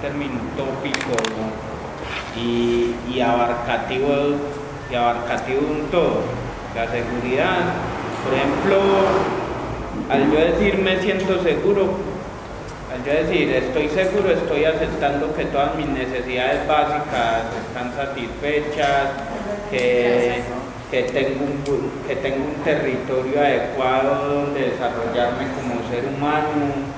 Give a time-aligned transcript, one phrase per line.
[0.00, 1.14] Término utópico
[2.36, 4.36] y, abarcativo
[4.90, 6.22] y abarcativo de un todo.
[6.74, 7.58] La seguridad,
[8.24, 8.78] por ejemplo,
[10.10, 11.98] al yo decir me siento seguro,
[12.92, 19.08] al yo decir estoy seguro, estoy aceptando que todas mis necesidades básicas están satisfechas,
[19.70, 20.40] que,
[20.90, 26.90] que, tengo, un, que tengo un territorio adecuado donde desarrollarme como ser humano,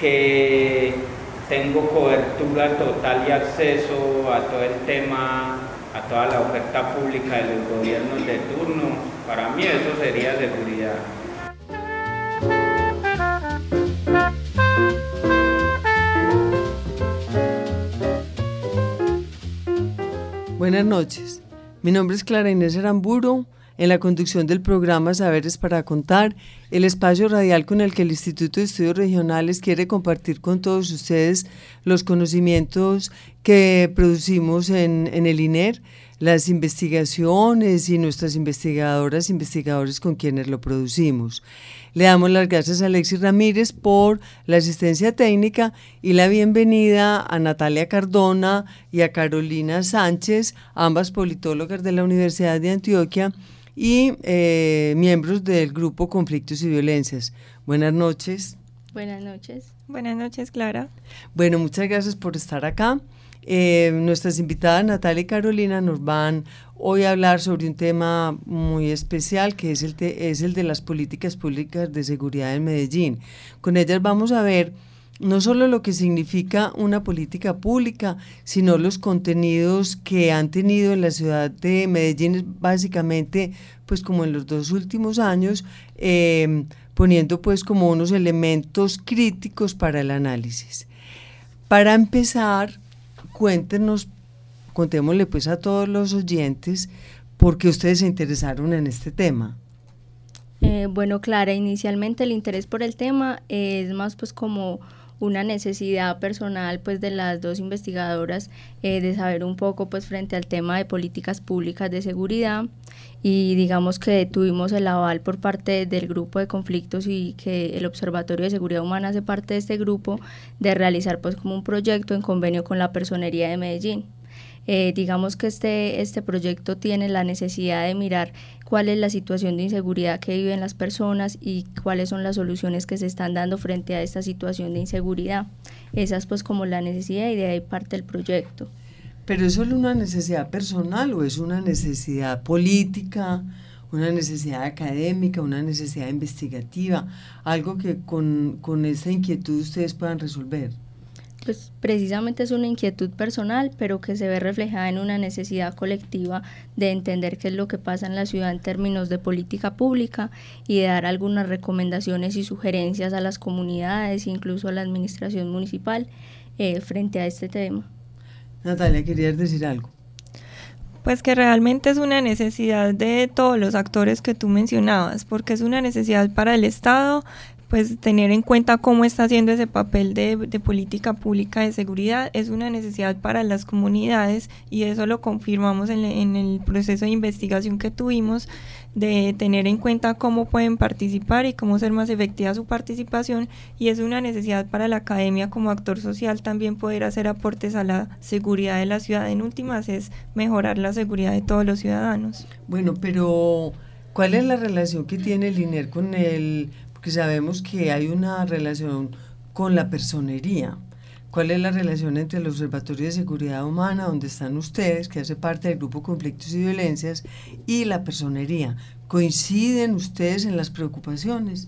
[0.00, 1.13] que
[1.48, 5.58] tengo cobertura total y acceso a todo el tema,
[5.94, 8.96] a toda la oferta pública de los gobiernos de turno.
[9.26, 10.94] Para mí eso sería seguridad.
[20.58, 21.42] Buenas noches.
[21.82, 23.44] Mi nombre es Clara Inés Aramburo
[23.76, 26.36] en la conducción del programa Saberes para Contar,
[26.70, 30.90] el espacio radial con el que el Instituto de Estudios Regionales quiere compartir con todos
[30.90, 31.46] ustedes
[31.84, 33.10] los conocimientos
[33.42, 35.82] que producimos en, el INER,
[36.24, 41.42] las investigaciones y nuestras investigadoras, investigadores con quienes lo producimos.
[41.92, 47.38] Le damos las gracias a Alexis Ramírez por la asistencia técnica y la bienvenida a
[47.38, 53.30] Natalia Cardona y a Carolina Sánchez, ambas politólogas de la Universidad de Antioquia,
[53.76, 57.34] y eh, miembros del grupo Conflictos y Violencias.
[57.66, 58.56] Buenas noches.
[58.94, 59.74] Buenas noches.
[59.88, 60.88] Buenas noches, Clara.
[61.34, 62.98] Bueno, muchas gracias por estar acá.
[63.46, 66.44] Eh, nuestras invitadas Natalia y Carolina nos van
[66.76, 71.92] hoy a hablar sobre un tema muy especial que es el, de las políticas públicas
[71.92, 73.18] de seguridad en Medellín.
[73.60, 74.72] Con ellas vamos a ver
[75.20, 81.02] no solo lo que significa una política pública, sino los contenidos que han tenido en
[81.02, 83.52] la ciudad de Medellín, básicamente,
[83.86, 85.64] pues como en los dos últimos años,
[85.96, 90.88] eh, poniendo pues como unos elementos críticos para el análisis.
[91.68, 92.80] Para empezar,
[93.34, 94.08] cuéntenos,
[94.72, 96.88] contémosle pues a todos los oyentes,
[97.36, 99.58] por qué ustedes se interesaron en este tema.
[100.60, 104.80] Eh, bueno, Clara, inicialmente el interés por el tema es más pues como
[105.20, 108.50] una necesidad personal pues de las dos investigadoras
[108.82, 112.66] eh, de saber un poco pues frente al tema de políticas públicas de seguridad
[113.26, 117.86] y digamos que tuvimos el aval por parte del grupo de conflictos y que el
[117.86, 120.20] Observatorio de Seguridad Humana hace parte de este grupo
[120.60, 124.04] de realizar pues como un proyecto en convenio con la Personería de Medellín.
[124.66, 128.34] Eh, digamos que este, este proyecto tiene la necesidad de mirar
[128.66, 132.84] cuál es la situación de inseguridad que viven las personas y cuáles son las soluciones
[132.84, 135.46] que se están dando frente a esta situación de inseguridad.
[135.94, 138.68] Esa es pues como la necesidad y de ahí parte el proyecto.
[139.26, 143.42] ¿Pero es solo una necesidad personal o es una necesidad política,
[143.90, 147.08] una necesidad académica, una necesidad investigativa,
[147.42, 150.72] algo que con, con esta inquietud ustedes puedan resolver?
[151.44, 156.42] pues precisamente es una inquietud personal, pero que se ve reflejada en una necesidad colectiva
[156.76, 160.30] de entender qué es lo que pasa en la ciudad en términos de política pública
[160.66, 166.06] y de dar algunas recomendaciones y sugerencias a las comunidades, incluso a la administración municipal,
[166.56, 167.90] eh, frente a este tema.
[168.64, 169.90] Natalia, ¿querías decir algo?
[171.02, 175.60] Pues que realmente es una necesidad de todos los actores que tú mencionabas, porque es
[175.60, 177.22] una necesidad para el Estado,
[177.68, 182.48] pues tener en cuenta cómo está haciendo ese papel de, política pública de seguridad es
[182.48, 187.78] una necesidad para las comunidades y eso lo confirmamos en, en, el proceso de investigación
[187.78, 188.48] que tuvimos
[188.94, 193.48] de tener en cuenta cómo pueden participar y cómo ser más efectiva su participación
[193.78, 197.84] y es una necesidad para la academia como actor social también poder hacer aportes a
[197.84, 199.30] la seguridad de la ciudad.
[199.30, 202.46] En últimas es mejorar la seguridad de todos los ciudadanos.
[202.68, 203.72] Bueno, pero
[204.12, 206.70] ¿cuál es la relación que tiene el INER con el
[207.04, 209.10] que sabemos que hay una relación
[209.52, 210.76] con la personería.
[211.34, 215.34] ¿Cuál es la relación entre el Observatorio de Seguridad Humana, donde están ustedes, que hace
[215.34, 217.24] parte del Grupo Conflictos y Violencias,
[217.66, 218.76] y la personería?
[219.08, 221.66] ¿Coinciden ustedes en las preocupaciones?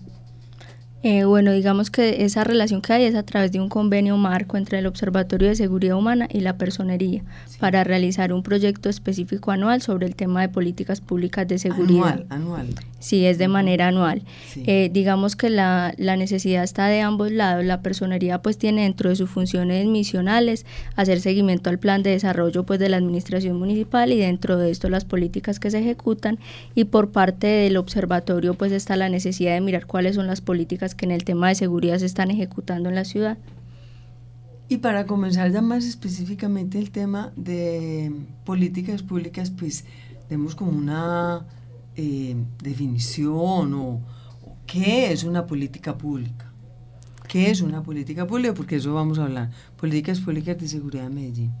[1.09, 4.57] Eh, bueno, digamos que esa relación que hay es a través de un convenio marco
[4.57, 7.23] entre el Observatorio de Seguridad Humana y la Personería
[7.61, 12.25] para realizar un proyecto específico anual sobre el tema de políticas públicas de seguridad.
[12.29, 12.67] Anual, anual.
[12.99, 14.23] Sí, es de manera anual.
[14.57, 17.63] Eh, digamos que la, la, necesidad está de ambos lados.
[17.63, 20.65] La Personería pues tiene dentro de sus funciones misionales
[20.97, 24.89] hacer seguimiento al plan de desarrollo pues de la administración municipal y dentro de esto
[24.89, 26.37] las políticas que se ejecutan
[26.75, 30.95] y por parte del observatorio pues está la necesidad de mirar cuáles son las políticas
[30.97, 33.37] que en el tema de seguridad se están ejecutando en la ciudad.
[34.69, 38.11] Y para comenzar ya más específicamente el tema de
[38.43, 39.85] políticas públicas, pues
[40.29, 41.45] demos como una
[41.95, 44.01] eh, definición o,
[44.67, 46.51] qué es una política pública.
[47.27, 48.53] ¿Qué es una política pública?
[48.53, 49.51] Porque eso vamos a hablar.
[49.77, 51.51] Políticas públicas de seguridad de Medellín.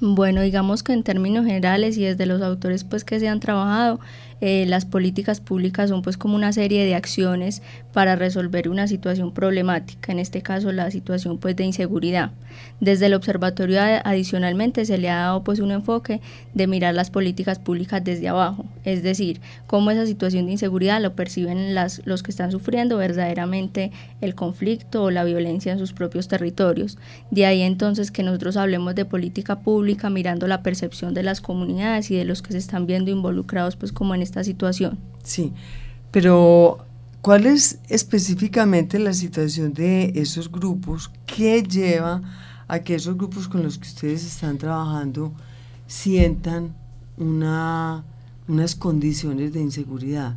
[0.00, 3.98] Bueno, digamos que en términos generales y desde los autores pues que se han trabajado,
[4.40, 7.62] eh, las políticas públicas son pues como una serie de acciones
[7.92, 12.32] para resolver una situación problemática, en este caso la situación pues de inseguridad.
[12.80, 16.20] Desde el observatorio adicionalmente se le ha dado pues un enfoque
[16.54, 21.14] de mirar las políticas públicas desde abajo, es decir, cómo esa situación de inseguridad lo
[21.14, 26.28] perciben las, los que están sufriendo verdaderamente el conflicto o la violencia en sus propios
[26.28, 26.98] territorios.
[27.30, 32.10] De ahí entonces que nosotros hablemos de política pública mirando la percepción de las comunidades
[32.10, 34.98] y de los que se están viendo involucrados pues como en esta situación.
[35.22, 35.52] Sí,
[36.10, 36.78] pero
[37.20, 41.10] ¿cuál es específicamente la situación de esos grupos?
[41.26, 42.22] ¿Qué lleva
[42.68, 45.32] a que esos grupos con los que ustedes están trabajando
[45.86, 46.74] sientan
[47.16, 48.04] una,
[48.48, 50.36] unas condiciones de inseguridad?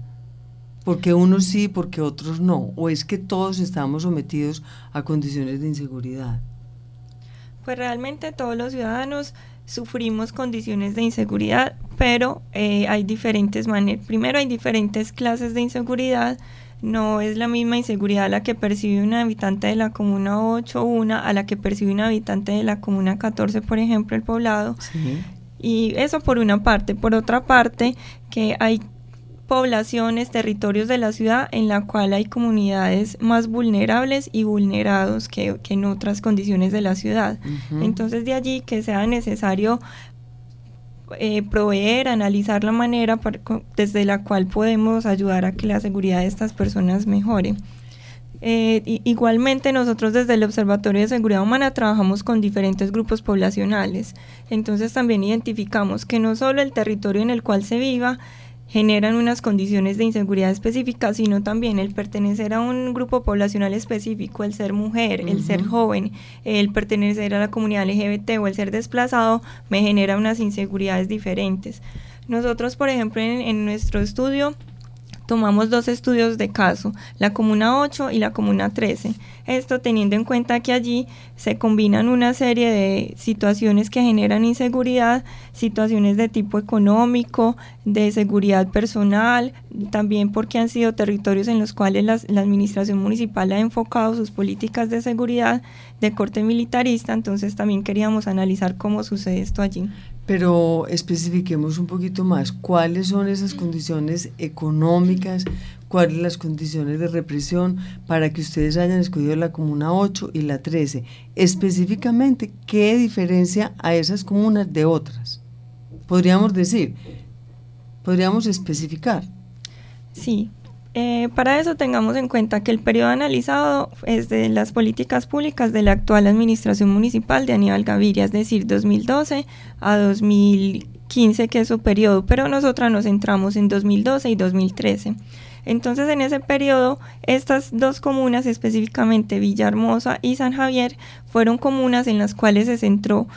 [0.90, 2.72] porque unos sí, porque otros no?
[2.76, 6.40] ¿O es que todos estamos sometidos a condiciones de inseguridad?
[7.64, 9.36] Pues realmente todos los ciudadanos
[9.68, 14.04] sufrimos condiciones de inseguridad, pero eh, hay diferentes maneras.
[14.08, 16.40] Primero hay diferentes clases de inseguridad.
[16.82, 21.20] No es la misma inseguridad la que percibe un habitante de la comuna 8, una,
[21.20, 24.76] a la que percibe un habitante de la comuna 14, por ejemplo, el poblado.
[25.60, 26.96] Y eso por una parte.
[26.96, 27.96] Por otra parte,
[28.30, 28.80] que hay
[29.50, 35.60] poblaciones, territorios de la ciudad en la cual hay comunidades más vulnerables y vulnerados que,
[35.70, 37.40] en otras condiciones de la ciudad.
[37.82, 39.80] Entonces de allí que sea necesario
[41.18, 43.20] eh, proveer, analizar la manera
[43.76, 47.56] desde la cual podemos ayudar a que la seguridad de estas personas mejore.
[48.42, 54.14] Eh, igualmente nosotros desde el Observatorio de Seguridad Humana trabajamos con diferentes grupos poblacionales,
[54.50, 58.18] entonces también identificamos que no solo el territorio en el cual se viva
[58.70, 64.44] generan unas condiciones de inseguridad específicas, sino también el pertenecer a un grupo poblacional específico,
[64.44, 66.12] el ser mujer, el ser joven,
[66.46, 71.82] el pertenecer a la comunidad LGBT o el ser desplazado, me genera unas inseguridades diferentes.
[72.28, 74.54] Nosotros, por ejemplo, en nuestro estudio
[75.30, 79.14] tomamos dos estudios de caso, la Comuna 8 y la Comuna 13.
[79.46, 81.06] Esto teniendo en cuenta que allí
[81.36, 85.24] se combinan una serie de situaciones que generan inseguridad,
[85.54, 89.54] situaciones de tipo económico, de seguridad personal,
[89.92, 94.90] también porque han sido territorios en los cuales la administración municipal ha enfocado sus políticas
[94.90, 95.62] de seguridad
[96.02, 99.90] de corte militarista, entonces también queríamos analizar cómo sucede esto allí
[100.30, 105.44] pero especifiquemos un poquito más cuáles son esas condiciones económicas,
[105.88, 110.62] cuáles las condiciones de represión para que ustedes hayan escogido la comuna 8 y la
[110.62, 111.04] 13.
[111.34, 115.42] Específicamente, ¿qué diferencia a esas comunas de otras?
[116.06, 116.94] Podríamos decir,
[118.04, 119.24] podríamos especificar.
[120.14, 120.52] Sí,
[120.96, 125.72] eh, para eso tengamos en cuenta que el periodo analizado es de las políticas públicas
[125.72, 129.46] de la actual administración municipal de Aníbal Gaviria, es decir, 2012
[129.80, 135.16] a 2015, que es su periodo, pero nosotras nos centramos en 2012 y 2013.
[135.66, 140.98] Entonces, en ese periodo, estas dos comunas, específicamente Villahermosa y San Javier,
[141.32, 143.28] fueron comunas en las cuales se centró.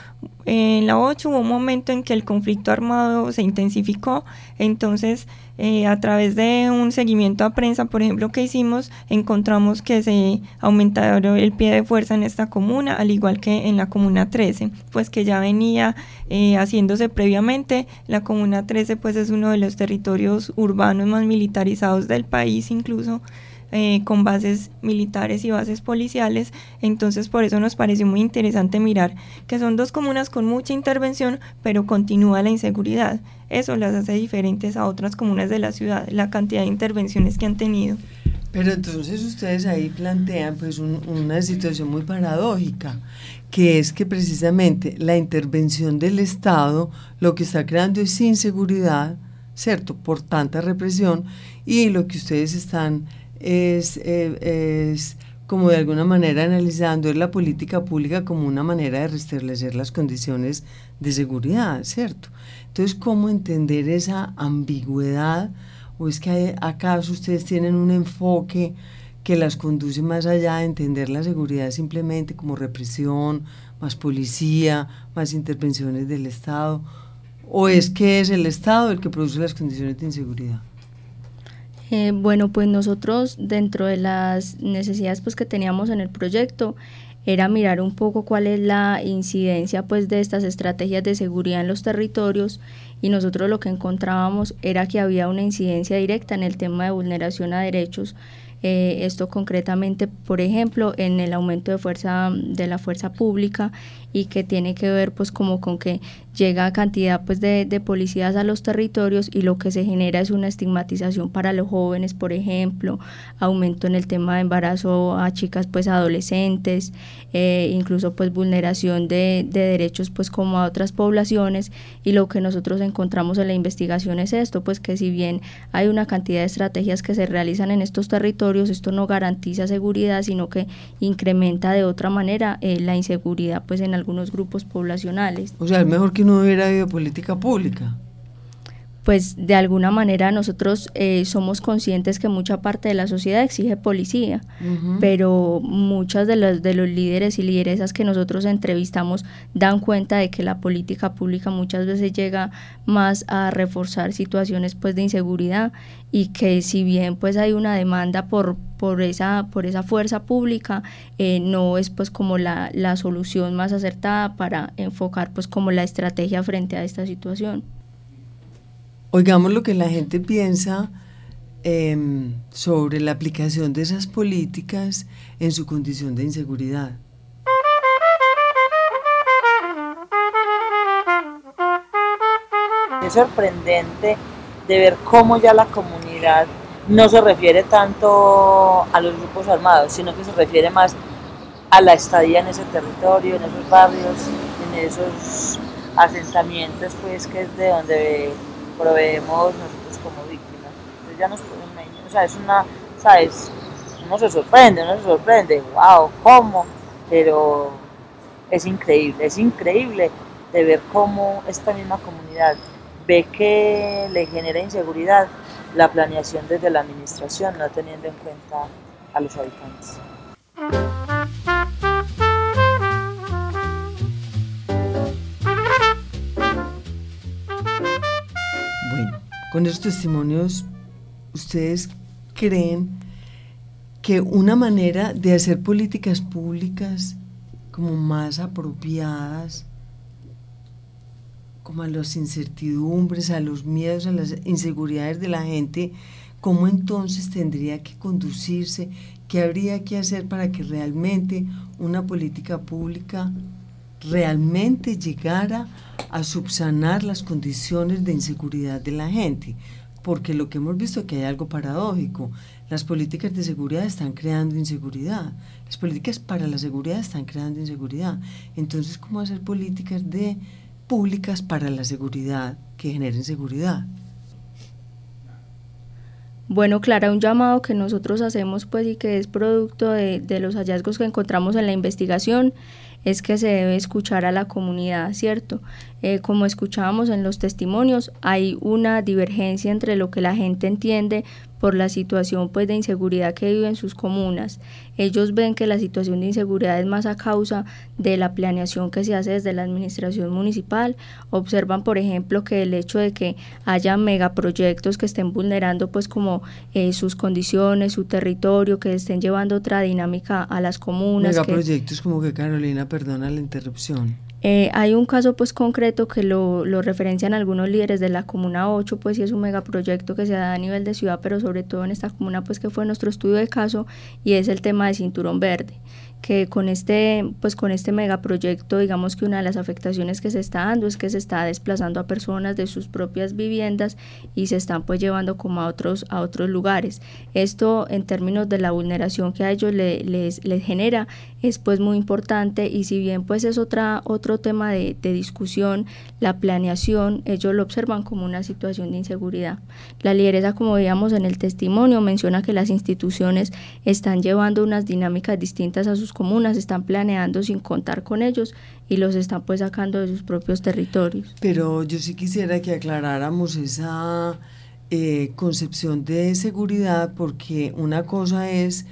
[0.47, 4.25] En la 8 hubo un momento en que el conflicto armado se intensificó,
[4.59, 5.29] entonces
[5.59, 10.41] eh, a través de un seguimiento a prensa, por ejemplo, que hicimos, encontramos que se
[10.61, 14.71] aumentaron el pie de fuerza en esta comuna, al igual que en la comuna 13,
[14.91, 15.95] pues que ya venía
[16.31, 17.87] eh, haciéndose previamente.
[18.07, 23.21] La comuna 13 pues es uno de los territorios urbanos más militarizados del país incluso.
[23.75, 26.53] Eh, con bases militares y bases policiales.
[26.83, 29.15] Entonces por eso nos pareció muy interesante mirar
[29.47, 33.21] que son dos comunas con mucha intervención, pero continúa la inseguridad.
[33.49, 37.47] Eso las hace diferentes a otras comunas de la ciudad, la cantidad de intervenciones que
[37.47, 37.97] han tenido.
[38.51, 43.01] Pero entonces ustedes ahí plantean pues una situación muy paradójica,
[43.51, 49.17] que es que precisamente la intervención del Estado lo que está creando es inseguridad,
[49.55, 49.97] ¿cierto?
[49.97, 51.25] Por tanta represión
[51.65, 53.07] y lo que ustedes están
[53.43, 59.09] es, eh, es como de alguna manera analizando la política pública como una manera de
[59.09, 60.65] restablecer las condiciones
[60.99, 62.31] de seguridad, ¿cierto?
[62.69, 65.51] Entonces, ¿cómo entender esa ambigüedad?
[65.99, 68.75] ¿O es que acaso ustedes tienen un enfoque
[69.25, 73.45] que las conduce más allá de entender la seguridad simplemente como represión,
[73.81, 76.83] más policía, más intervenciones del Estado?
[77.51, 80.63] ¿O es que es el Estado el que produce las condiciones de inseguridad?
[81.95, 86.75] Eh, bueno, pues nosotros dentro de las necesidades pues, que teníamos en el proyecto
[87.27, 91.69] era mirar un poco cuál es la incidencia pues de estas estrategias de seguridad en
[91.69, 92.61] los territorios
[93.03, 96.93] y nosotros lo que encontrábamos era que había una incidencia directa en el tema de
[96.93, 98.17] vulneración a derechos
[98.63, 103.73] eh, esto concretamente, por ejemplo, en el aumento de fuerza de la fuerza pública
[104.13, 106.01] y que tiene que ver pues como con que
[106.37, 110.31] llega cantidad pues de, de, policías a los territorios y lo que se genera es
[110.31, 112.99] una estigmatización para los jóvenes, por ejemplo,
[113.39, 116.93] aumento en el tema de embarazo a chicas pues adolescentes,
[117.33, 121.73] eh, incluso pues vulneración de, de, derechos pues como a otras poblaciones.
[122.03, 125.41] Y lo que nosotros encontramos en la investigación es esto, pues que si bien
[125.73, 130.23] hay una cantidad de estrategias que se realizan en estos territorios, esto no garantiza seguridad,
[130.23, 130.67] sino que
[131.01, 135.55] incrementa de otra manera eh, la inseguridad pues en algunos grupos poblacionales.
[135.59, 137.97] O sea, es mejor que no hubiera habido política pública
[139.05, 143.77] pues de alguna manera nosotros eh, somos conscientes que mucha parte de la sociedad exige
[143.77, 144.43] policía,
[145.01, 150.31] pero muchas de los, de los líderes y lideresas que nosotros entrevistamos dan cuenta de
[150.31, 152.53] que la política pública muchas veces llega
[152.87, 155.73] más a reforzar situaciones pues de inseguridad
[156.13, 160.85] y que si bien pues hay una demanda por, por, esa, por esa fuerza pública,
[161.19, 165.83] eh, no es pues como la, la solución más acertada para enfocar pues como la
[165.83, 167.65] estrategia frente a esta situación.
[169.15, 170.89] Oigamos lo que la gente piensa
[171.65, 175.05] em, sobre la aplicación de esas políticas
[175.39, 176.93] en su condición de inseguridad.
[183.07, 184.17] Es sorprendente
[184.67, 186.47] de ver cómo ya la comunidad
[186.89, 190.97] no se refiere tanto a los grupos armados, sino que se refiere más
[191.69, 194.17] a la estadía en ese territorio, en esos barrios,
[194.73, 195.59] en esos
[195.97, 198.33] asentamientos, pues que es de donde
[198.83, 200.73] proveemos nosotros como víctimas.
[201.01, 202.67] Entonces ya nos o sea, es una,
[202.99, 203.51] ¿sabes?
[204.05, 206.67] Uno se sorprende, uno se sorprende, wow, ¿cómo?
[207.09, 207.71] Pero
[208.51, 210.11] es increíble, es increíble
[210.53, 212.57] de ver cómo esta misma comunidad
[213.07, 215.29] ve que le genera inseguridad
[215.75, 218.67] la planeación desde la administración, no teniendo en cuenta
[219.15, 219.97] a los habitantes.
[229.53, 230.65] Con estos testimonios,
[231.35, 231.91] ¿ustedes
[232.33, 232.89] creen
[234.01, 237.19] que una manera de hacer políticas públicas
[237.71, 239.67] como más apropiadas,
[241.63, 245.93] como a las incertidumbres, a los miedos, a las inseguridades de la gente,
[246.41, 248.89] ¿cómo entonces tendría que conducirse?
[249.29, 251.45] ¿Qué habría que hacer para que realmente
[251.79, 253.31] una política pública
[254.11, 255.69] realmente llegara
[256.11, 259.57] a subsanar las condiciones de inseguridad de la gente.
[260.03, 262.31] Porque lo que hemos visto es que hay algo paradójico.
[262.69, 265.33] Las políticas de seguridad están creando inseguridad.
[265.65, 268.19] Las políticas para la seguridad están creando inseguridad.
[268.57, 270.39] Entonces, ¿cómo hacer políticas de
[270.89, 273.87] públicas para la seguridad que generen seguridad?
[276.49, 280.57] Bueno, Clara, un llamado que nosotros hacemos pues y que es producto de, de los
[280.57, 282.53] hallazgos que encontramos en la investigación
[283.05, 285.61] es que se debe escuchar a la comunidad, ¿cierto?
[286.03, 291.25] Eh, como escuchábamos en los testimonios, hay una divergencia entre lo que la gente entiende
[291.63, 294.59] por la situación pues, de inseguridad que vive en sus comunas.
[294.97, 297.65] Ellos ven que la situación de inseguridad es más a causa
[297.99, 300.97] de la planeación que se hace desde la administración municipal.
[301.31, 306.43] Observan, por ejemplo, que el hecho de que haya megaproyectos que estén vulnerando pues como
[306.75, 311.37] eh, sus condiciones, su territorio, que estén llevando otra dinámica a las comunas.
[311.37, 314.17] Megaproyectos como que Carolina, perdona la interrupción.
[314.45, 318.73] Eh, hay un caso pues concreto que lo, lo, referencian algunos líderes de la Comuna
[318.73, 321.63] 8, pues sí es un megaproyecto que se da a nivel de ciudad, pero sobre
[321.63, 323.87] todo en esta comuna pues que fue nuestro estudio de caso
[324.25, 325.75] y es el tema de Cinturón Verde
[326.23, 330.39] que con este, pues con este megaproyecto, digamos que una de las afectaciones que se
[330.39, 333.97] está dando es que se está desplazando a personas de sus propias viviendas
[334.37, 337.03] y se están pues llevando como a otros, a otros lugares.
[337.35, 341.09] Esto en términos de la vulneración que a ellos les, genera
[341.43, 345.87] es pues muy importante y si bien pues es otra, otro tema de, de discusión,
[346.21, 349.59] la planeación, ellos lo observan como una situación de inseguridad.
[350.03, 353.53] La lideresa, como veíamos en el testimonio, menciona que las instituciones
[353.85, 358.55] están llevando unas dinámicas distintas a sus comunas están planeando sin contar con ellos
[358.89, 361.35] y los están pues sacando de sus propios territorios.
[361.41, 364.39] Pero yo sí quisiera que aclaráramos esa
[364.91, 368.87] eh, concepción de seguridad porque una cosa es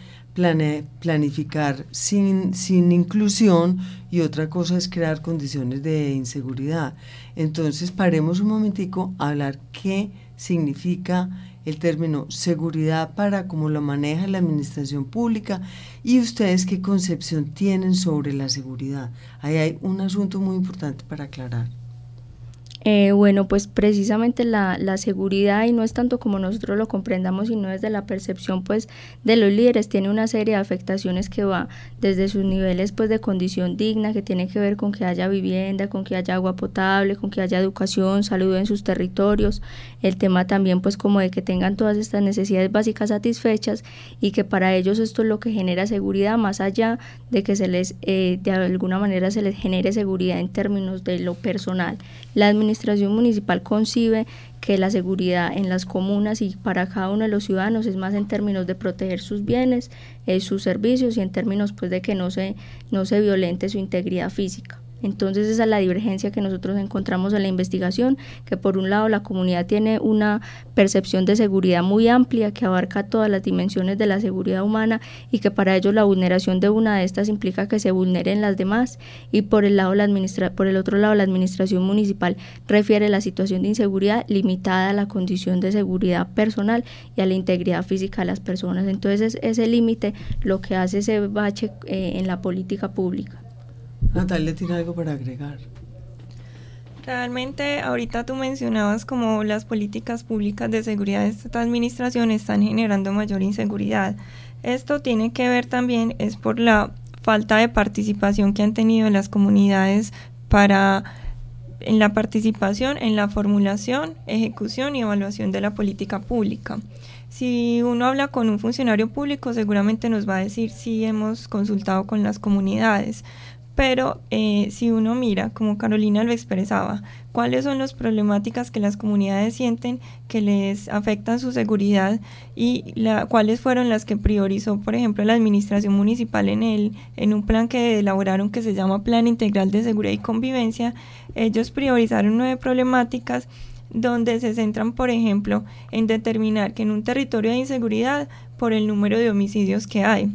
[1.00, 3.79] planificar sin, sin inclusión
[4.11, 6.95] y otra cosa es crear condiciones de inseguridad.
[7.37, 11.28] Entonces paremos un momentico a hablar qué significa
[11.66, 15.61] el término seguridad para cómo lo maneja la administración pública
[16.02, 19.11] y ustedes qué concepción tienen sobre la seguridad.
[19.42, 21.79] Ahí hay un asunto muy importante para aclarar.
[22.82, 27.49] Eh, bueno, pues precisamente la, la, seguridad, y no es tanto como nosotros lo comprendamos,
[27.49, 28.88] sino desde la percepción pues
[29.22, 31.68] de los líderes, tiene una serie de afectaciones que va
[32.00, 35.88] desde sus niveles pues de condición digna, que tiene que ver con que haya vivienda,
[35.88, 39.60] con que haya agua potable, con que haya educación, salud en sus territorios,
[40.00, 43.84] el tema también pues como de que tengan todas estas necesidades básicas satisfechas
[44.22, 46.99] y que para ellos esto es lo que genera seguridad, más allá
[47.30, 51.18] de que se les, eh, de alguna manera se les genere seguridad en términos de
[51.18, 51.99] lo personal.
[52.71, 54.27] Administración municipal concibe
[54.61, 58.15] que la seguridad en las comunas y para cada uno de los ciudadanos es más
[58.15, 59.91] en términos de proteger sus bienes,
[60.27, 62.57] eh, sus servicios y en términos pues de que no se,
[62.91, 64.79] no se violente su integridad física.
[65.02, 69.09] Entonces esa es la divergencia que nosotros encontramos en la investigación, que por un lado
[69.09, 70.40] la comunidad tiene una
[70.75, 75.38] percepción de seguridad muy amplia que abarca todas las dimensiones de la seguridad humana y
[75.38, 78.99] que para ello la vulneración de una de estas implica que se vulneren las demás
[79.30, 83.21] y por el lado la administra por el otro lado la administración municipal refiere la
[83.21, 86.85] situación de inseguridad limitada a la condición de seguridad personal
[87.16, 88.87] y a la integridad física de las personas.
[88.87, 93.42] Entonces ese límite lo que hace ese bache eh, en la política pública.
[94.14, 95.59] Natalia tiene algo para agregar.
[97.05, 103.12] Realmente ahorita tú mencionabas como las políticas públicas de seguridad de esta administración están generando
[103.12, 104.17] mayor inseguridad.
[104.62, 109.29] Esto tiene que ver también es por la falta de participación que han tenido las
[109.29, 110.12] comunidades
[110.49, 111.05] para
[111.81, 116.78] en la participación en la formulación, ejecución y evaluación de la política pública.
[117.30, 122.06] Si uno habla con un funcionario público, seguramente nos va a decir si hemos consultado
[122.06, 123.25] con las comunidades,
[123.75, 127.02] pero eh, si uno mira, como Carolina lo expresaba,
[127.33, 132.21] cuáles son las problemáticas que las comunidades sienten que les afectan su seguridad
[132.54, 132.93] y
[133.28, 137.69] cuáles fueron las que priorizó, por ejemplo, la administración municipal en, el, en un plan
[137.69, 140.95] que elaboraron que se llama Plan Integral de Seguridad y Convivencia,
[141.35, 143.49] ellos priorizaron nueve problemáticas
[143.93, 148.28] donde se centran, por ejemplo, en determinar que en un territorio de inseguridad
[148.60, 150.30] por el número de homicidios que hay,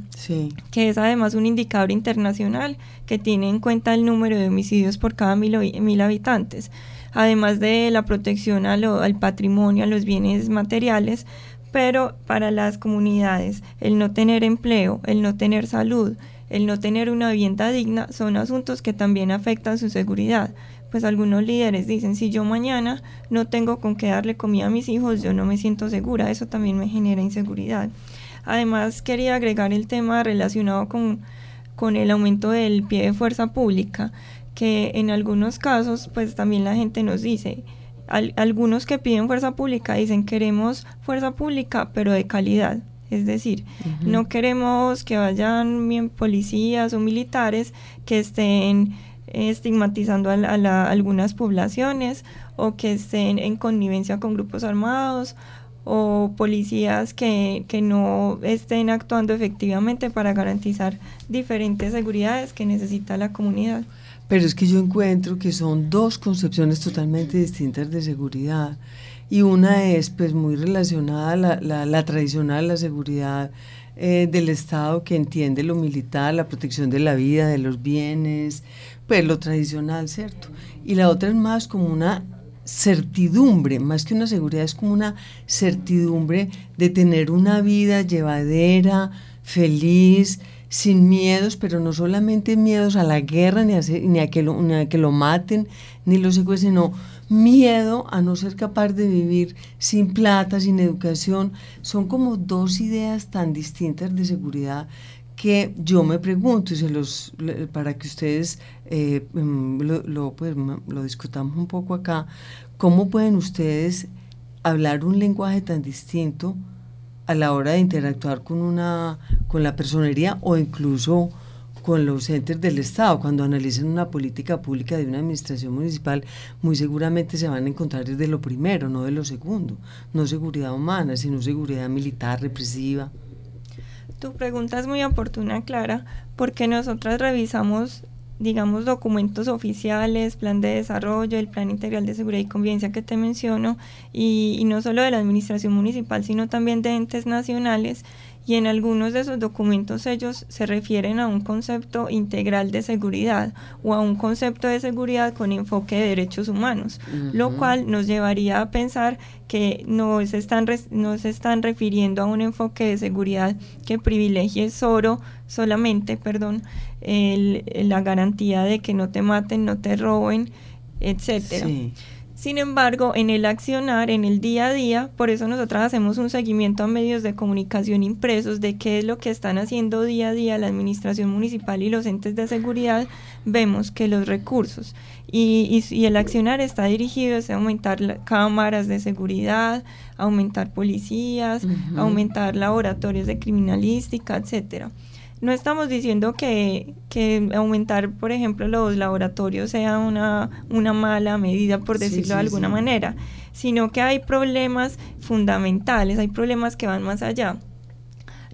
[0.71, 5.13] que es además un indicador internacional que tiene en cuenta el número de homicidios por
[5.13, 6.71] cada mil, mil habitantes,
[7.13, 11.27] además de la protección al patrimonio, a los bienes materiales,
[11.71, 16.17] pero para las comunidades el no tener empleo, el no tener salud,
[16.49, 20.49] el no tener una vivienda digna son asuntos que también afectan su seguridad.
[20.89, 24.87] Pues algunos líderes dicen, si yo mañana no tengo con qué darle comida a mis
[24.87, 27.89] hijos, yo no me siento segura, eso también me genera inseguridad.
[28.45, 31.21] Además, quería agregar el tema relacionado con,
[31.75, 34.11] con el aumento del pie de fuerza pública,
[34.53, 37.63] que en algunos casos, pues también la gente nos dice,
[38.07, 42.79] algunos que piden fuerza pública dicen queremos fuerza pública, pero de calidad.
[43.11, 43.65] Es decir,
[44.01, 47.73] no queremos que vayan bien policías o militares
[48.05, 48.95] que estén
[49.27, 55.35] estigmatizando a, algunas poblaciones o que estén en connivencia con grupos armados
[55.85, 63.31] o policías que, que, no estén actuando efectivamente para garantizar diferentes seguridades que necesita la
[63.31, 63.83] comunidad.
[64.27, 68.77] Pero es que yo encuentro que son dos concepciones totalmente distintas de seguridad
[69.29, 73.51] y una es pues muy relacionada a la, la, la tradicional, la seguridad
[73.97, 78.63] eh, del Estado que entiende lo militar, la protección de la vida, de los bienes,
[79.07, 80.49] pues lo tradicional, ¿cierto?
[80.83, 82.23] Y la otra es más como una
[82.65, 85.15] certidumbre, más que una seguridad, es como una
[85.47, 89.11] certidumbre de tener una vida llevadera,
[89.43, 94.43] feliz, sin miedos, pero no solamente miedos a la guerra, ni a, ni a, que,
[94.43, 95.67] lo, ni a que lo maten,
[96.05, 96.93] ni lo secuestren, sino
[97.29, 101.53] miedo a no ser capaz de vivir sin plata, sin educación.
[101.81, 104.87] Son como dos ideas tan distintas de seguridad
[105.35, 107.33] que yo me pregunto, y se los,
[107.71, 112.27] para que ustedes eh, mm, lo, pues, lo discutamos un poco acá,
[112.77, 114.07] ¿cómo pueden ustedes
[114.63, 116.55] hablar un lenguaje tan distinto
[117.27, 121.29] a la hora de interactuar con, una, con la personería o incluso
[121.85, 123.19] con los entes del Estado.
[123.19, 126.23] Cuando analicen una política pública de una administración municipal,
[126.63, 129.77] muy seguramente se van a encontrar desde lo primero, no de lo segundo.
[130.11, 133.11] No seguridad humana, sino seguridad militar, represiva.
[134.19, 138.03] Tu pregunta es muy oportuna, Clara, porque nosotras revisamos
[138.39, 143.17] digamos, documentos oficiales, plan de desarrollo, el plan integral de seguridad y convivencia que te
[143.17, 143.77] menciono,
[144.11, 148.03] y, y, no solo de la administración municipal, sino también de entes nacionales,
[148.47, 153.53] y en algunos de esos documentos ellos se refieren a un concepto integral de seguridad
[153.83, 157.01] o a un concepto de seguridad con enfoque de derechos humanos,
[157.33, 159.17] lo cual nos llevaría a pensar
[159.47, 164.69] que no se, están no se están refiriendo a un enfoque de seguridad que privilegie
[164.69, 166.61] solo, solamente perdón,
[167.01, 170.49] la garantía de que no te maten, no te roben,
[170.99, 171.67] etcétera.
[172.35, 176.29] Sin embargo, en el accionar, en el día a día, por eso nosotras hacemos un
[176.29, 180.33] seguimiento a medios de comunicación impresos de qué es lo que están haciendo día a
[180.33, 183.07] día la administración municipal y los entes de seguridad,
[183.45, 184.95] vemos que los recursos
[185.31, 189.85] y, el accionar está dirigido a aumentar cámaras de seguridad,
[190.17, 194.91] aumentar policías, aumentar laboratorios de criminalística, etcétera
[195.45, 196.95] no estamos diciendo que,
[197.53, 203.15] aumentar, por ejemplo, los laboratorios sea una, una mala medida, por decirlo de alguna manera,
[203.53, 207.57] sino que hay problemas fundamentales, hay problemas que van más allá.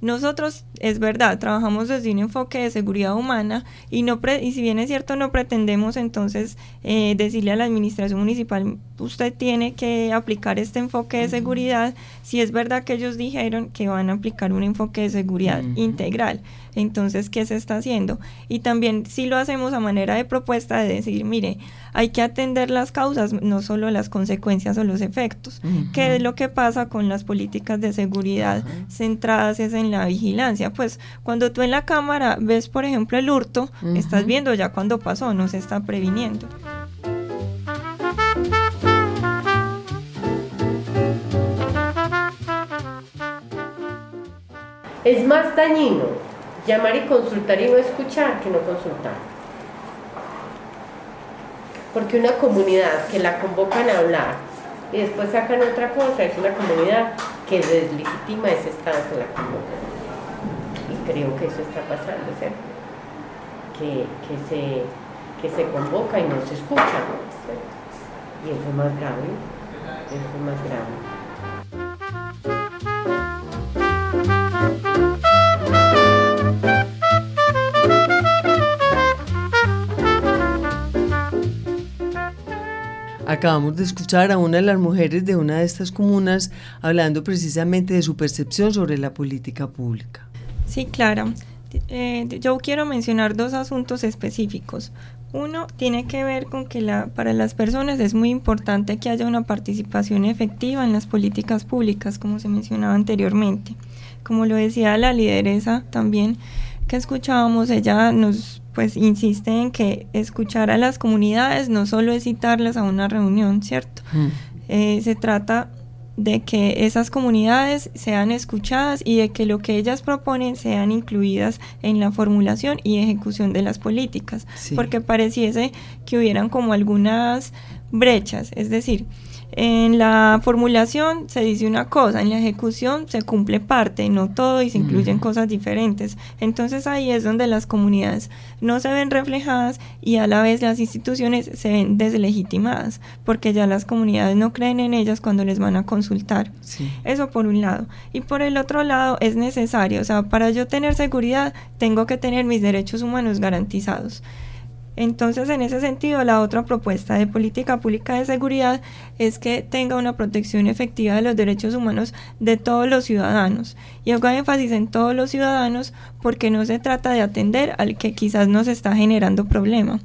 [0.01, 4.79] Nosotros, es verdad, trabajamos desde un enfoque de seguridad humana y, no y si bien
[4.79, 10.57] es cierto, no pretendemos entonces eh, decirle a la administración municipal, usted tiene que aplicar
[10.57, 14.63] este enfoque de seguridad, si es verdad que ellos dijeron que van a aplicar un
[14.63, 16.41] enfoque de seguridad integral.
[16.73, 18.19] Entonces, ¿qué se está haciendo?
[18.47, 21.57] Y también si lo hacemos a manera de propuesta de decir, mire,
[21.93, 25.61] hay que atender las causas, no solo las consecuencias o los efectos.
[25.93, 30.71] ¿Qué es lo que pasa con las políticas de seguridad centradas en la vigilancia?
[30.71, 34.99] Pues cuando tú en la cámara ves, por ejemplo, el hurto, estás viendo ya cuando
[34.99, 36.47] pasó, no se está previniendo.
[45.03, 46.05] Es más dañino
[46.67, 49.13] llamar y consultar y no escuchar que no consultar.
[51.93, 54.50] Porque una comunidad que la convocan a hablar
[54.91, 57.13] y después sacan otra cosa es una comunidad
[57.47, 59.75] que deslegitima ese estado que la convoca.
[60.91, 62.57] Y creo que eso está pasando, ¿cierto?
[63.79, 64.05] Que,
[64.49, 64.83] se,
[65.41, 67.01] que se convoca y no se escucha.
[68.45, 69.27] Y eso es más grave.
[70.07, 71.20] Eso es más grave.
[83.41, 87.95] Acabamos de escuchar a una de las mujeres de una de estas comunas hablando precisamente
[87.95, 90.27] de su percepción sobre la política pública.
[90.67, 91.33] Sí, Clara.
[91.87, 94.91] Eh, yo quiero mencionar dos asuntos específicos.
[95.33, 99.25] Uno tiene que ver con que la, para las personas es muy importante que haya
[99.25, 103.75] una participación efectiva en las políticas públicas, como se mencionaba anteriormente.
[104.21, 106.37] Como lo decía la lideresa también
[106.91, 112.25] que escuchábamos, ella nos pues insiste en que escuchar a las comunidades no solo es
[112.25, 114.01] citarlas a una reunión, ¿cierto?
[114.11, 114.27] Mm.
[114.67, 115.69] Eh, se trata
[116.17, 121.61] de que esas comunidades sean escuchadas y de que lo que ellas proponen sean incluidas
[121.81, 125.71] en la formulación y ejecución de las políticas, porque pareciese
[126.05, 127.53] que hubieran como algunas
[127.89, 129.05] brechas, es decir,
[129.53, 134.61] en la formulación se dice una cosa, en la ejecución se cumple parte, no todo,
[134.61, 136.17] y se incluyen cosas diferentes.
[136.39, 138.29] Entonces ahí es donde las comunidades
[138.61, 143.67] no se ven reflejadas y a la vez las instituciones se ven deslegitimadas, porque ya
[143.67, 146.51] las comunidades no creen en ellas cuando les van a consultar.
[147.03, 147.87] Eso por un lado.
[148.13, 152.17] Y por el otro lado es necesario, o sea, para yo tener seguridad tengo que
[152.17, 154.23] tener mis derechos humanos garantizados.
[154.97, 158.81] Entonces, en ese sentido, la otra propuesta de política pública de seguridad
[159.19, 163.77] es que tenga una protección efectiva de los derechos humanos de todos los ciudadanos.
[164.03, 168.13] Y hago énfasis en todos los ciudadanos porque no se trata de atender al que
[168.13, 169.99] quizás nos está generando problema.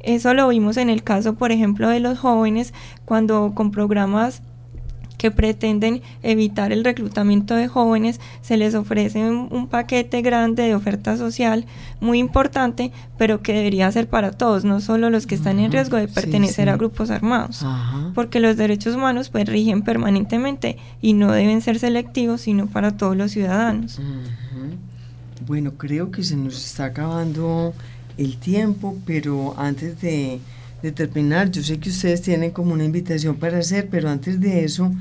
[0.00, 4.42] Eso lo vimos en el caso, por ejemplo, de los jóvenes, cuando con programas
[5.22, 11.16] que pretenden evitar el reclutamiento de jóvenes, se les ofrece un, paquete grande de oferta
[11.16, 11.64] social
[12.00, 15.96] muy importante, pero que debería ser para todos, no solo los que están en riesgo
[15.96, 17.64] de pertenecer a grupos armados,
[18.16, 23.16] porque los derechos humanos pues rigen permanentemente y no deben ser selectivos, sino para todos
[23.16, 24.00] los ciudadanos.
[25.46, 27.74] Bueno, creo que se nos está acabando
[28.18, 30.40] el tiempo, pero antes de,
[30.82, 34.64] de terminar, yo sé que ustedes tienen como una invitación para hacer, pero antes de
[34.64, 34.92] eso,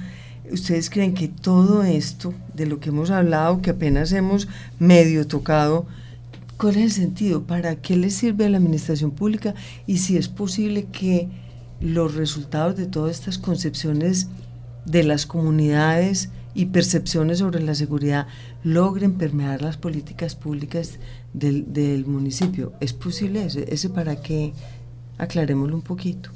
[0.52, 4.48] ¿ustedes creen que todo esto de lo que hemos hablado, que apenas hemos
[4.80, 5.88] medio tocado,
[6.58, 7.44] cuál es el sentido?
[7.44, 9.56] ¿Para qué le sirve a la administración pública?
[9.88, 11.28] Y si es posible que
[11.80, 14.28] los resultados de todas estas concepciones
[14.86, 18.28] de las comunidades y percepciones sobre la seguridad
[18.63, 21.00] logren permear las políticas públicas
[21.34, 22.74] del, del municipio.
[22.82, 23.60] ¿Es posible eso?
[23.60, 24.54] ¿Ese para qué?
[25.22, 26.32] Aclarémoslo un poquito.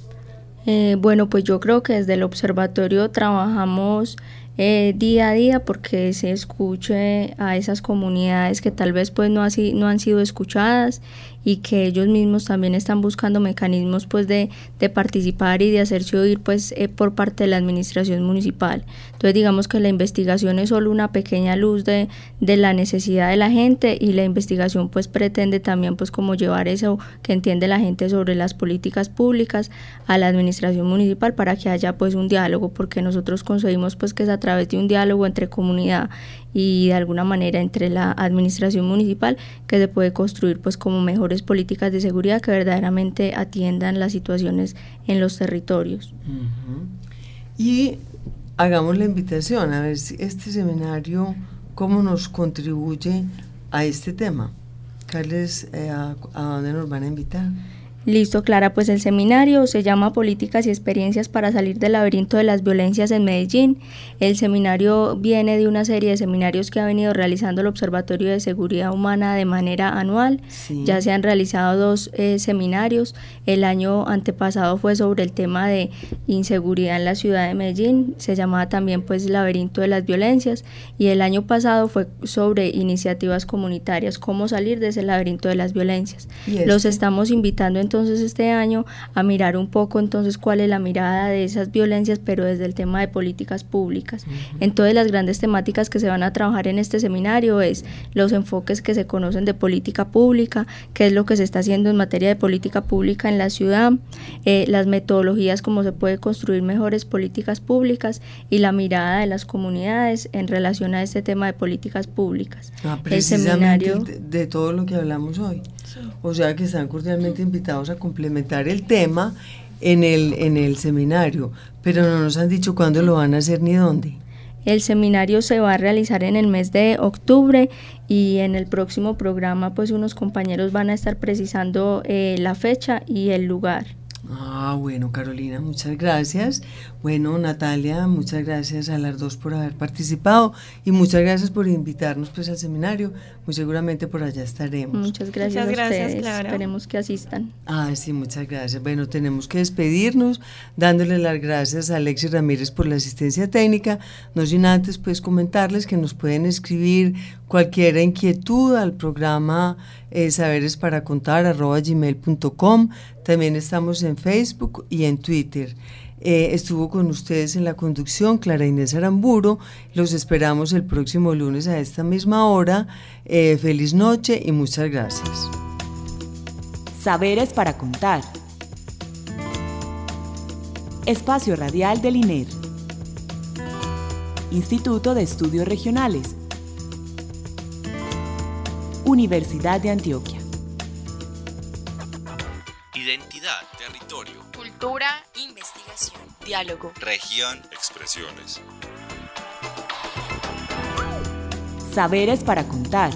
[0.67, 4.15] Eh, bueno, pues yo creo que desde el observatorio trabajamos
[4.57, 9.41] eh, día a día porque se escuche a esas comunidades que tal vez pues no,
[9.41, 11.01] así, no han sido escuchadas
[11.45, 16.17] y que ellos mismos también están buscando mecanismos pues de, de participar y de hacerse
[16.17, 18.83] oír pues eh, por parte de la administración municipal.
[19.13, 22.09] Entonces digamos que la investigación es solo una pequeña luz de,
[22.41, 26.67] de la necesidad de la gente y la investigación pues pretende también pues como llevar
[26.67, 29.69] eso que entiende la gente sobre las políticas públicas
[30.07, 34.23] a la administración municipal para que haya pues un diálogo porque nosotros conseguimos pues que
[34.23, 36.11] es a través de un diálogo entre comunidad
[36.53, 41.41] y de alguna manera entre la administración municipal que se puede construir pues como mejores
[41.41, 44.75] políticas de seguridad que verdaderamente atiendan las situaciones
[45.07, 46.13] en los territorios.
[47.57, 47.97] Y
[48.55, 51.35] hagamos la invitación a ver si este seminario
[51.73, 53.23] cómo nos contribuye
[53.71, 54.51] a este tema.
[55.07, 57.49] Carles, eh, a, ¿a dónde nos van a invitar?
[58.05, 62.43] Listo, Clara, pues el seminario se llama Políticas y Experiencias para salir del laberinto de
[62.43, 63.79] las violencias en Medellín.
[64.19, 68.39] El seminario viene de una serie de seminarios que ha venido realizando el Observatorio de
[68.39, 70.39] Seguridad Humana de manera anual.
[70.49, 70.83] Sí.
[70.85, 73.15] Ya se han realizado dos eh, seminarios.
[73.47, 75.89] El año antepasado fue sobre el tema de
[76.27, 78.13] inseguridad en la ciudad de Medellín.
[78.17, 80.63] Se llamaba también pues Laberinto de las Violencias.
[80.99, 85.73] Y el año pasado fue sobre iniciativas comunitarias, cómo salir de ese laberinto de las
[85.73, 86.27] violencias.
[86.45, 86.67] ¿Y este?
[86.67, 91.27] Los estamos invitando entonces este año a mirar un poco entonces cuál es la mirada
[91.27, 94.25] de esas violencias, pero desde el tema de políticas públicas.
[94.59, 98.81] Entonces las grandes temáticas que se van a trabajar en este seminario es los enfoques
[98.81, 102.29] que se conocen de política pública, qué es lo que se está haciendo en materia
[102.29, 103.93] de política pública en la ciudad,
[104.45, 109.45] eh, las metodologías, cómo se puede construir mejores políticas públicas y la mirada de las
[109.45, 112.73] comunidades en relación a este tema de políticas públicas.
[112.83, 115.61] Ah, el seminario de, de todo lo que hablamos hoy.
[116.21, 119.33] O sea que están cordialmente invitados a complementar el tema
[119.81, 123.61] en el, en el seminario, pero no nos han dicho cuándo lo van a hacer
[123.61, 124.17] ni dónde.
[124.65, 127.69] El seminario se va a realizar en el mes de octubre
[128.07, 133.03] y en el próximo programa pues unos compañeros van a estar precisando eh, la fecha
[133.05, 133.85] y el lugar.
[134.27, 136.63] Ah, bueno, Carolina, muchas gracias.
[137.05, 140.53] Bueno, Natalia, muchas gracias a las dos por haber participado
[140.85, 143.13] y muchas gracias por invitarnos pues al seminario.
[143.45, 144.97] Muy seguramente por allá estaremos.
[144.97, 146.21] Muchas gracias, Muchas a gracias, ustedes.
[146.23, 146.49] Clara.
[146.49, 147.53] Esperemos que asistan.
[147.67, 148.81] Ah, sí, muchas gracias.
[148.81, 150.41] Bueno, tenemos que despedirnos
[150.77, 153.99] dándole las gracias a Alexis Ramírez por la asistencia técnica.
[154.33, 157.13] No sin antes, pues, comentarles que nos pueden escribir
[157.47, 159.77] cualquier inquietud al programa
[160.09, 162.89] eh, saberes para contar arroba gmail.com.
[163.23, 165.75] También estamos en Facebook y en Twitter.
[166.27, 169.59] Eh, estuvo con ustedes en la conducción Clara Inés Aramburo.
[169.93, 172.87] Los esperamos el próximo lunes a esta misma hora.
[173.25, 175.51] Eh, feliz noche y muchas gracias.
[176.99, 178.23] Saberes para contar.
[181.05, 182.47] Espacio Radial del INER.
[184.49, 186.35] Instituto de Estudios Regionales.
[189.05, 190.39] Universidad de Antioquia.
[192.95, 195.24] Identidad, territorio, Cultura,
[196.45, 196.93] diálogo.
[196.99, 198.61] región, expresiones.
[201.93, 203.11] Saberes para contar.